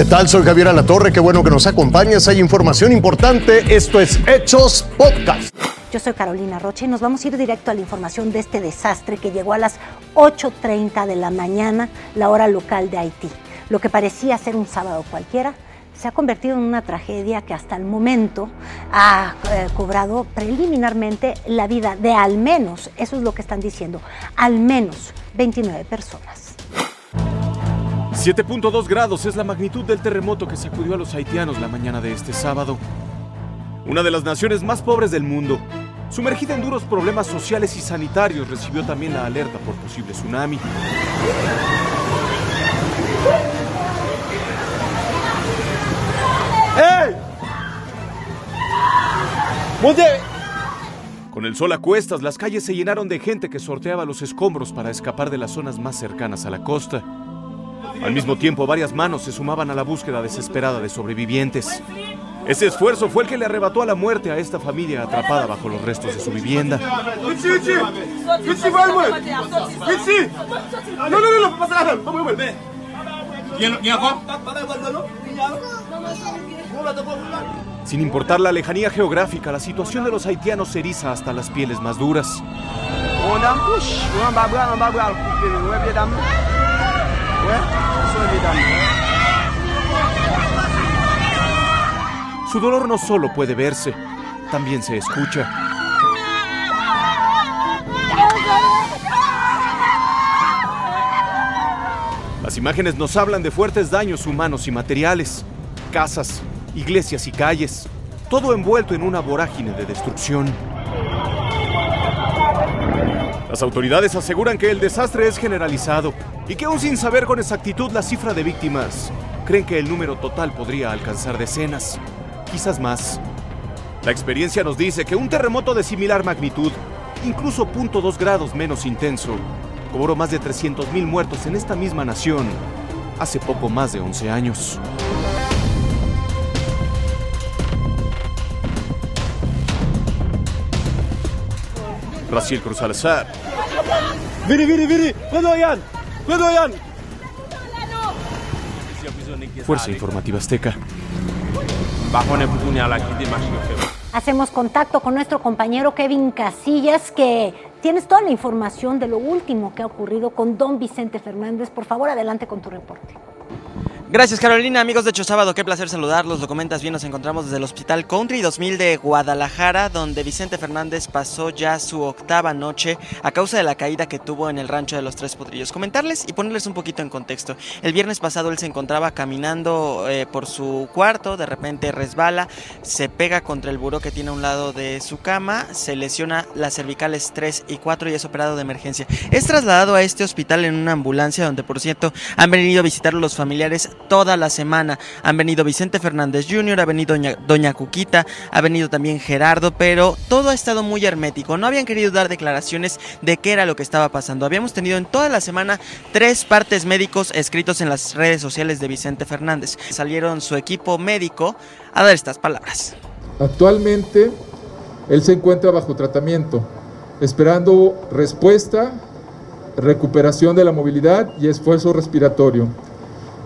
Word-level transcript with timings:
¿Qué 0.00 0.06
tal? 0.06 0.30
Soy 0.30 0.42
Javier 0.44 0.68
Alatorre, 0.68 1.12
qué 1.12 1.20
bueno 1.20 1.44
que 1.44 1.50
nos 1.50 1.66
acompañas. 1.66 2.26
Hay 2.26 2.38
información 2.40 2.90
importante. 2.90 3.76
Esto 3.76 4.00
es 4.00 4.18
Hechos 4.26 4.86
Podcast. 4.96 5.54
Yo 5.92 6.00
soy 6.00 6.14
Carolina 6.14 6.58
Roche 6.58 6.86
y 6.86 6.88
nos 6.88 7.02
vamos 7.02 7.22
a 7.22 7.28
ir 7.28 7.36
directo 7.36 7.70
a 7.70 7.74
la 7.74 7.80
información 7.80 8.32
de 8.32 8.38
este 8.38 8.62
desastre 8.62 9.18
que 9.18 9.30
llegó 9.30 9.52
a 9.52 9.58
las 9.58 9.74
8.30 10.14 11.04
de 11.04 11.16
la 11.16 11.30
mañana, 11.30 11.90
la 12.14 12.30
hora 12.30 12.48
local 12.48 12.88
de 12.88 12.96
Haití. 12.96 13.28
Lo 13.68 13.78
que 13.78 13.90
parecía 13.90 14.38
ser 14.38 14.56
un 14.56 14.66
sábado 14.66 15.04
cualquiera 15.10 15.52
se 15.92 16.08
ha 16.08 16.12
convertido 16.12 16.54
en 16.54 16.60
una 16.60 16.80
tragedia 16.80 17.42
que 17.42 17.52
hasta 17.52 17.76
el 17.76 17.84
momento 17.84 18.48
ha 18.90 19.34
eh, 19.52 19.66
cobrado 19.76 20.24
preliminarmente 20.34 21.34
la 21.46 21.66
vida 21.66 21.94
de 21.94 22.14
al 22.14 22.38
menos, 22.38 22.88
eso 22.96 23.16
es 23.16 23.22
lo 23.22 23.34
que 23.34 23.42
están 23.42 23.60
diciendo, 23.60 24.00
al 24.34 24.60
menos 24.60 25.12
29 25.34 25.84
personas. 25.84 26.54
7.2 28.20 28.86
grados 28.86 29.24
es 29.24 29.34
la 29.34 29.44
magnitud 29.44 29.82
del 29.82 30.02
terremoto 30.02 30.46
que 30.46 30.54
sacudió 30.54 30.92
a 30.92 30.98
los 30.98 31.14
haitianos 31.14 31.58
la 31.58 31.68
mañana 31.68 32.02
de 32.02 32.12
este 32.12 32.34
sábado. 32.34 32.76
Una 33.86 34.02
de 34.02 34.10
las 34.10 34.24
naciones 34.24 34.62
más 34.62 34.82
pobres 34.82 35.10
del 35.10 35.22
mundo, 35.22 35.58
sumergida 36.10 36.54
en 36.54 36.60
duros 36.60 36.82
problemas 36.82 37.26
sociales 37.26 37.74
y 37.78 37.80
sanitarios, 37.80 38.50
recibió 38.50 38.84
también 38.84 39.14
la 39.14 39.24
alerta 39.24 39.58
por 39.60 39.74
posible 39.76 40.12
tsunami. 40.12 40.58
¡Ey! 46.76 47.16
Con 51.30 51.46
el 51.46 51.56
sol 51.56 51.72
a 51.72 51.78
cuestas, 51.78 52.20
las 52.20 52.36
calles 52.36 52.64
se 52.64 52.74
llenaron 52.74 53.08
de 53.08 53.18
gente 53.18 53.48
que 53.48 53.58
sorteaba 53.58 54.04
los 54.04 54.20
escombros 54.20 54.74
para 54.74 54.90
escapar 54.90 55.30
de 55.30 55.38
las 55.38 55.52
zonas 55.52 55.78
más 55.78 55.98
cercanas 55.98 56.44
a 56.44 56.50
la 56.50 56.62
costa. 56.62 57.02
Al 58.02 58.12
mismo 58.12 58.36
tiempo, 58.36 58.66
varias 58.66 58.92
manos 58.92 59.22
se 59.22 59.32
sumaban 59.32 59.70
a 59.70 59.74
la 59.74 59.82
búsqueda 59.82 60.22
desesperada 60.22 60.80
de 60.80 60.88
sobrevivientes. 60.88 61.82
Ese 62.46 62.66
esfuerzo 62.66 63.08
fue 63.10 63.24
el 63.24 63.28
que 63.28 63.36
le 63.36 63.44
arrebató 63.44 63.82
a 63.82 63.86
la 63.86 63.94
muerte 63.94 64.30
a 64.30 64.38
esta 64.38 64.58
familia 64.58 65.02
atrapada 65.02 65.46
bajo 65.46 65.68
los 65.68 65.82
restos 65.82 66.14
de 66.14 66.20
su 66.20 66.30
vivienda. 66.30 66.80
Sin 77.84 78.00
importar 78.00 78.40
la 78.40 78.52
lejanía 78.52 78.90
geográfica, 78.90 79.52
la 79.52 79.60
situación 79.60 80.04
de 80.04 80.10
los 80.10 80.24
haitianos 80.26 80.68
se 80.68 80.78
eriza 80.78 81.12
hasta 81.12 81.32
las 81.32 81.50
pieles 81.50 81.80
más 81.80 81.98
duras. 81.98 82.42
Su 92.50 92.58
dolor 92.58 92.88
no 92.88 92.98
solo 92.98 93.32
puede 93.32 93.54
verse, 93.54 93.94
también 94.50 94.82
se 94.82 94.96
escucha. 94.96 95.48
Las 102.42 102.56
imágenes 102.56 102.96
nos 102.96 103.16
hablan 103.16 103.44
de 103.44 103.52
fuertes 103.52 103.92
daños 103.92 104.26
humanos 104.26 104.66
y 104.66 104.72
materiales, 104.72 105.44
casas, 105.92 106.42
iglesias 106.74 107.28
y 107.28 107.30
calles, 107.30 107.88
todo 108.28 108.52
envuelto 108.52 108.94
en 108.94 109.02
una 109.02 109.20
vorágine 109.20 109.72
de 109.72 109.86
destrucción. 109.86 110.52
Las 113.50 113.62
autoridades 113.62 114.14
aseguran 114.14 114.56
que 114.56 114.70
el 114.70 114.78
desastre 114.78 115.26
es 115.26 115.36
generalizado 115.36 116.14
y 116.46 116.54
que 116.54 116.66
aún 116.66 116.78
sin 116.78 116.96
saber 116.96 117.24
con 117.24 117.40
exactitud 117.40 117.90
la 117.90 118.00
cifra 118.00 118.32
de 118.32 118.44
víctimas, 118.44 119.10
creen 119.44 119.66
que 119.66 119.76
el 119.76 119.88
número 119.88 120.14
total 120.14 120.52
podría 120.52 120.92
alcanzar 120.92 121.36
decenas, 121.36 121.98
quizás 122.52 122.78
más. 122.78 123.20
La 124.04 124.12
experiencia 124.12 124.62
nos 124.62 124.78
dice 124.78 125.04
que 125.04 125.16
un 125.16 125.28
terremoto 125.28 125.74
de 125.74 125.82
similar 125.82 126.24
magnitud, 126.24 126.70
incluso 127.26 127.66
0.2 127.66 128.16
grados 128.18 128.54
menos 128.54 128.86
intenso, 128.86 129.34
cobró 129.90 130.14
más 130.14 130.30
de 130.30 130.40
300.000 130.40 131.04
muertos 131.04 131.44
en 131.46 131.56
esta 131.56 131.74
misma 131.74 132.04
nación 132.04 132.46
hace 133.18 133.40
poco 133.40 133.68
más 133.68 133.92
de 133.92 133.98
11 133.98 134.30
años. 134.30 134.78
Raciel 142.30 142.60
Cruz 142.60 142.80
Alzar. 142.82 143.26
Viri, 144.46 144.66
viri, 144.66 144.86
viri. 144.86 145.14
Fuerza 149.64 149.90
Informativa 149.90 150.38
Azteca. 150.38 150.74
Hacemos 154.12 154.50
contacto 154.50 155.00
con 155.00 155.14
nuestro 155.14 155.40
compañero 155.40 155.94
Kevin 155.94 156.32
Casillas, 156.32 157.12
que 157.12 157.54
tienes 157.80 158.08
toda 158.08 158.22
la 158.22 158.30
información 158.30 158.98
de 158.98 159.06
lo 159.06 159.18
último 159.18 159.72
que 159.74 159.82
ha 159.82 159.86
ocurrido 159.86 160.30
con 160.30 160.58
don 160.58 160.78
Vicente 160.78 161.20
Fernández. 161.20 161.70
Por 161.70 161.84
favor, 161.84 162.08
adelante 162.08 162.46
con 162.46 162.60
tu 162.60 162.70
reporte. 162.70 163.29
Gracias 164.12 164.40
Carolina, 164.40 164.80
amigos 164.80 165.04
de 165.04 165.10
Hecho 165.10 165.22
Sábado, 165.22 165.54
qué 165.54 165.64
placer 165.64 165.88
saludarlos. 165.88 166.40
Lo 166.40 166.48
comentas 166.48 166.82
bien, 166.82 166.92
nos 166.92 167.04
encontramos 167.04 167.44
desde 167.44 167.58
el 167.58 167.62
Hospital 167.62 168.08
Country 168.08 168.40
2000 168.40 168.76
de 168.76 168.96
Guadalajara, 168.96 169.88
donde 169.88 170.24
Vicente 170.24 170.58
Fernández 170.58 171.06
pasó 171.06 171.50
ya 171.50 171.78
su 171.78 172.02
octava 172.02 172.52
noche 172.52 172.98
a 173.22 173.30
causa 173.30 173.58
de 173.58 173.62
la 173.62 173.76
caída 173.76 174.08
que 174.08 174.18
tuvo 174.18 174.50
en 174.50 174.58
el 174.58 174.66
rancho 174.66 174.96
de 174.96 175.02
los 175.02 175.14
Tres 175.14 175.36
Potrillos. 175.36 175.70
Comentarles 175.70 176.24
y 176.26 176.32
ponerles 176.32 176.66
un 176.66 176.74
poquito 176.74 177.02
en 177.02 177.08
contexto. 177.08 177.56
El 177.82 177.92
viernes 177.92 178.18
pasado 178.18 178.50
él 178.50 178.58
se 178.58 178.66
encontraba 178.66 179.12
caminando 179.12 180.06
eh, 180.08 180.26
por 180.26 180.46
su 180.46 180.88
cuarto, 180.92 181.36
de 181.36 181.46
repente 181.46 181.92
resbala, 181.92 182.48
se 182.82 183.08
pega 183.08 183.42
contra 183.42 183.70
el 183.70 183.78
buró 183.78 184.00
que 184.00 184.10
tiene 184.10 184.30
a 184.30 184.32
un 184.32 184.42
lado 184.42 184.72
de 184.72 185.00
su 185.00 185.20
cama, 185.20 185.72
se 185.72 185.94
lesiona 185.94 186.46
las 186.56 186.74
cervicales 186.74 187.30
3 187.32 187.66
y 187.68 187.76
4 187.76 188.10
y 188.10 188.14
es 188.14 188.24
operado 188.24 188.56
de 188.56 188.62
emergencia. 188.62 189.06
Es 189.30 189.46
trasladado 189.46 189.94
a 189.94 190.02
este 190.02 190.24
hospital 190.24 190.64
en 190.64 190.74
una 190.74 190.90
ambulancia 190.90 191.44
donde 191.44 191.62
por 191.62 191.78
cierto 191.78 192.12
han 192.36 192.50
venido 192.50 192.80
a 192.80 192.82
visitarlo 192.82 193.20
los 193.20 193.36
familiares 193.36 193.88
toda 194.08 194.36
la 194.36 194.50
semana. 194.50 194.98
Han 195.22 195.36
venido 195.36 195.64
Vicente 195.64 195.98
Fernández 195.98 196.46
Jr., 196.48 196.80
ha 196.80 196.84
venido 196.84 197.16
Doña, 197.46 197.74
Cuquita, 197.74 198.26
ha 198.50 198.60
venido 198.60 198.88
también 198.88 199.20
Gerardo, 199.20 199.72
pero 199.72 200.16
todo 200.28 200.50
ha 200.50 200.54
estado 200.54 200.82
muy 200.82 201.04
hermético. 201.04 201.56
No 201.56 201.66
habían 201.66 201.84
querido 201.84 202.10
dar 202.10 202.28
declaraciones 202.28 202.98
de 203.22 203.36
qué 203.36 203.52
era 203.52 203.66
lo 203.66 203.76
que 203.76 203.82
estaba 203.82 204.08
pasando. 204.08 204.46
Habíamos 204.46 204.72
tenido 204.72 204.98
en 204.98 205.04
toda 205.04 205.28
la 205.28 205.40
semana 205.40 205.80
tres 206.12 206.44
partes 206.44 206.84
médicos 206.84 207.32
escritos 207.34 207.80
en 207.80 207.88
las 207.88 208.14
redes 208.14 208.40
sociales 208.40 208.80
de 208.80 208.88
Vicente 208.88 209.24
Fernández. 209.24 209.76
Salieron 209.90 210.40
su 210.40 210.56
equipo 210.56 210.98
médico 210.98 211.56
a 211.92 212.02
dar 212.02 212.14
estas 212.14 212.38
palabras. 212.38 212.94
Actualmente 213.38 214.30
él 215.08 215.22
se 215.22 215.32
encuentra 215.32 215.70
bajo 215.70 215.96
tratamiento, 215.96 216.62
esperando 217.20 218.08
respuesta, 218.12 218.92
recuperación 219.76 220.54
de 220.54 220.64
la 220.64 220.72
movilidad 220.72 221.30
y 221.40 221.48
esfuerzo 221.48 221.92
respiratorio. 221.92 222.68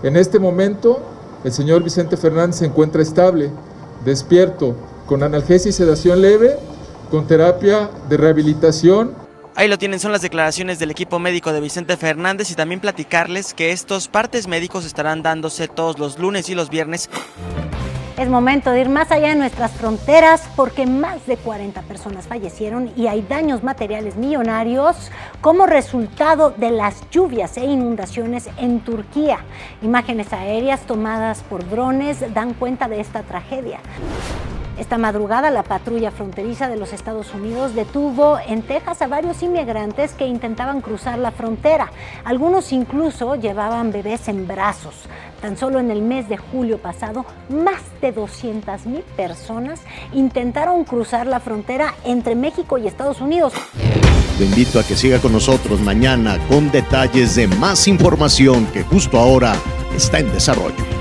En 0.03 0.17
este 0.17 0.39
momento, 0.39 0.99
el 1.43 1.51
señor 1.51 1.83
Vicente 1.83 2.17
Fernández 2.17 2.57
se 2.57 2.65
encuentra 2.65 3.01
estable, 3.01 3.49
despierto, 4.03 4.75
con 5.05 5.23
analgesia 5.23 5.69
y 5.69 5.73
sedación 5.73 6.21
leve, 6.21 6.57
con 7.09 7.27
terapia 7.27 7.89
de 8.09 8.17
rehabilitación. 8.17 9.13
Ahí 9.55 9.67
lo 9.67 9.77
tienen, 9.77 9.99
son 9.99 10.11
las 10.11 10.21
declaraciones 10.21 10.79
del 10.79 10.91
equipo 10.91 11.17
médico 11.17 11.53
de 11.53 11.61
Vicente 11.61 11.95
Fernández 11.95 12.51
y 12.51 12.55
también 12.55 12.81
platicarles 12.81 13.53
que 13.53 13.71
estos 13.71 14.07
partes 14.07 14.47
médicos 14.47 14.85
estarán 14.85 15.23
dándose 15.23 15.67
todos 15.67 15.97
los 15.97 16.19
lunes 16.19 16.49
y 16.49 16.55
los 16.55 16.69
viernes. 16.69 17.09
Es 18.17 18.29
momento 18.29 18.71
de 18.71 18.79
ir 18.79 18.87
más 18.87 19.11
allá 19.11 19.29
de 19.29 19.35
nuestras 19.35 19.73
fronteras 19.73 20.47
porque 20.55 20.85
más 20.85 21.25
de 21.27 21.35
40 21.35 21.81
personas 21.81 22.27
fallecieron 22.27 22.89
y 22.95 23.07
hay 23.07 23.21
daños 23.21 23.61
materiales 23.61 24.15
millonarios 24.15 25.11
como 25.41 25.65
resultado 25.65 26.51
de 26.51 26.71
las 26.71 27.09
lluvias 27.09 27.57
e 27.57 27.65
inundaciones 27.65 28.49
en 28.57 28.79
Turquía. 28.79 29.39
Imágenes 29.81 30.31
aéreas 30.31 30.79
tomadas 30.83 31.43
por 31.43 31.69
drones 31.69 32.33
dan 32.33 32.53
cuenta 32.53 32.87
de 32.87 33.01
esta 33.01 33.21
tragedia. 33.23 33.79
Esta 34.77 34.97
madrugada 34.97 35.51
la 35.51 35.63
patrulla 35.63 36.11
fronteriza 36.11 36.67
de 36.67 36.75
los 36.75 36.91
Estados 36.91 37.33
Unidos 37.33 37.75
detuvo 37.75 38.37
en 38.45 38.61
Texas 38.61 39.01
a 39.01 39.07
varios 39.07 39.41
inmigrantes 39.41 40.11
que 40.11 40.27
intentaban 40.27 40.81
cruzar 40.81 41.17
la 41.17 41.31
frontera. 41.31 41.91
Algunos 42.25 42.73
incluso 42.73 43.35
llevaban 43.35 43.93
bebés 43.93 44.27
en 44.27 44.47
brazos. 44.47 44.95
Tan 45.41 45.57
solo 45.57 45.79
en 45.79 45.91
el 45.91 46.01
mes 46.01 46.27
de 46.27 46.35
julio 46.35 46.77
pasado, 46.77 47.25
más 47.47 47.81
de 48.01 48.11
200 48.11 48.85
mil 48.85 49.03
personas 49.15 49.79
intentaron 50.11 50.83
cruzar 50.83 51.25
la 51.25 51.39
frontera 51.39 51.93
entre 52.03 52.35
México 52.35 52.77
y 52.77 52.87
Estados 52.87 53.21
Unidos. 53.21 53.53
Te 54.37 54.43
invito 54.43 54.79
a 54.79 54.83
que 54.83 54.97
siga 54.97 55.19
con 55.19 55.31
nosotros 55.31 55.79
mañana 55.79 56.37
con 56.49 56.69
detalles 56.69 57.35
de 57.35 57.47
más 57.47 57.87
información 57.87 58.65
que 58.73 58.83
justo 58.83 59.17
ahora 59.17 59.55
está 59.95 60.19
en 60.19 60.29
desarrollo. 60.33 60.94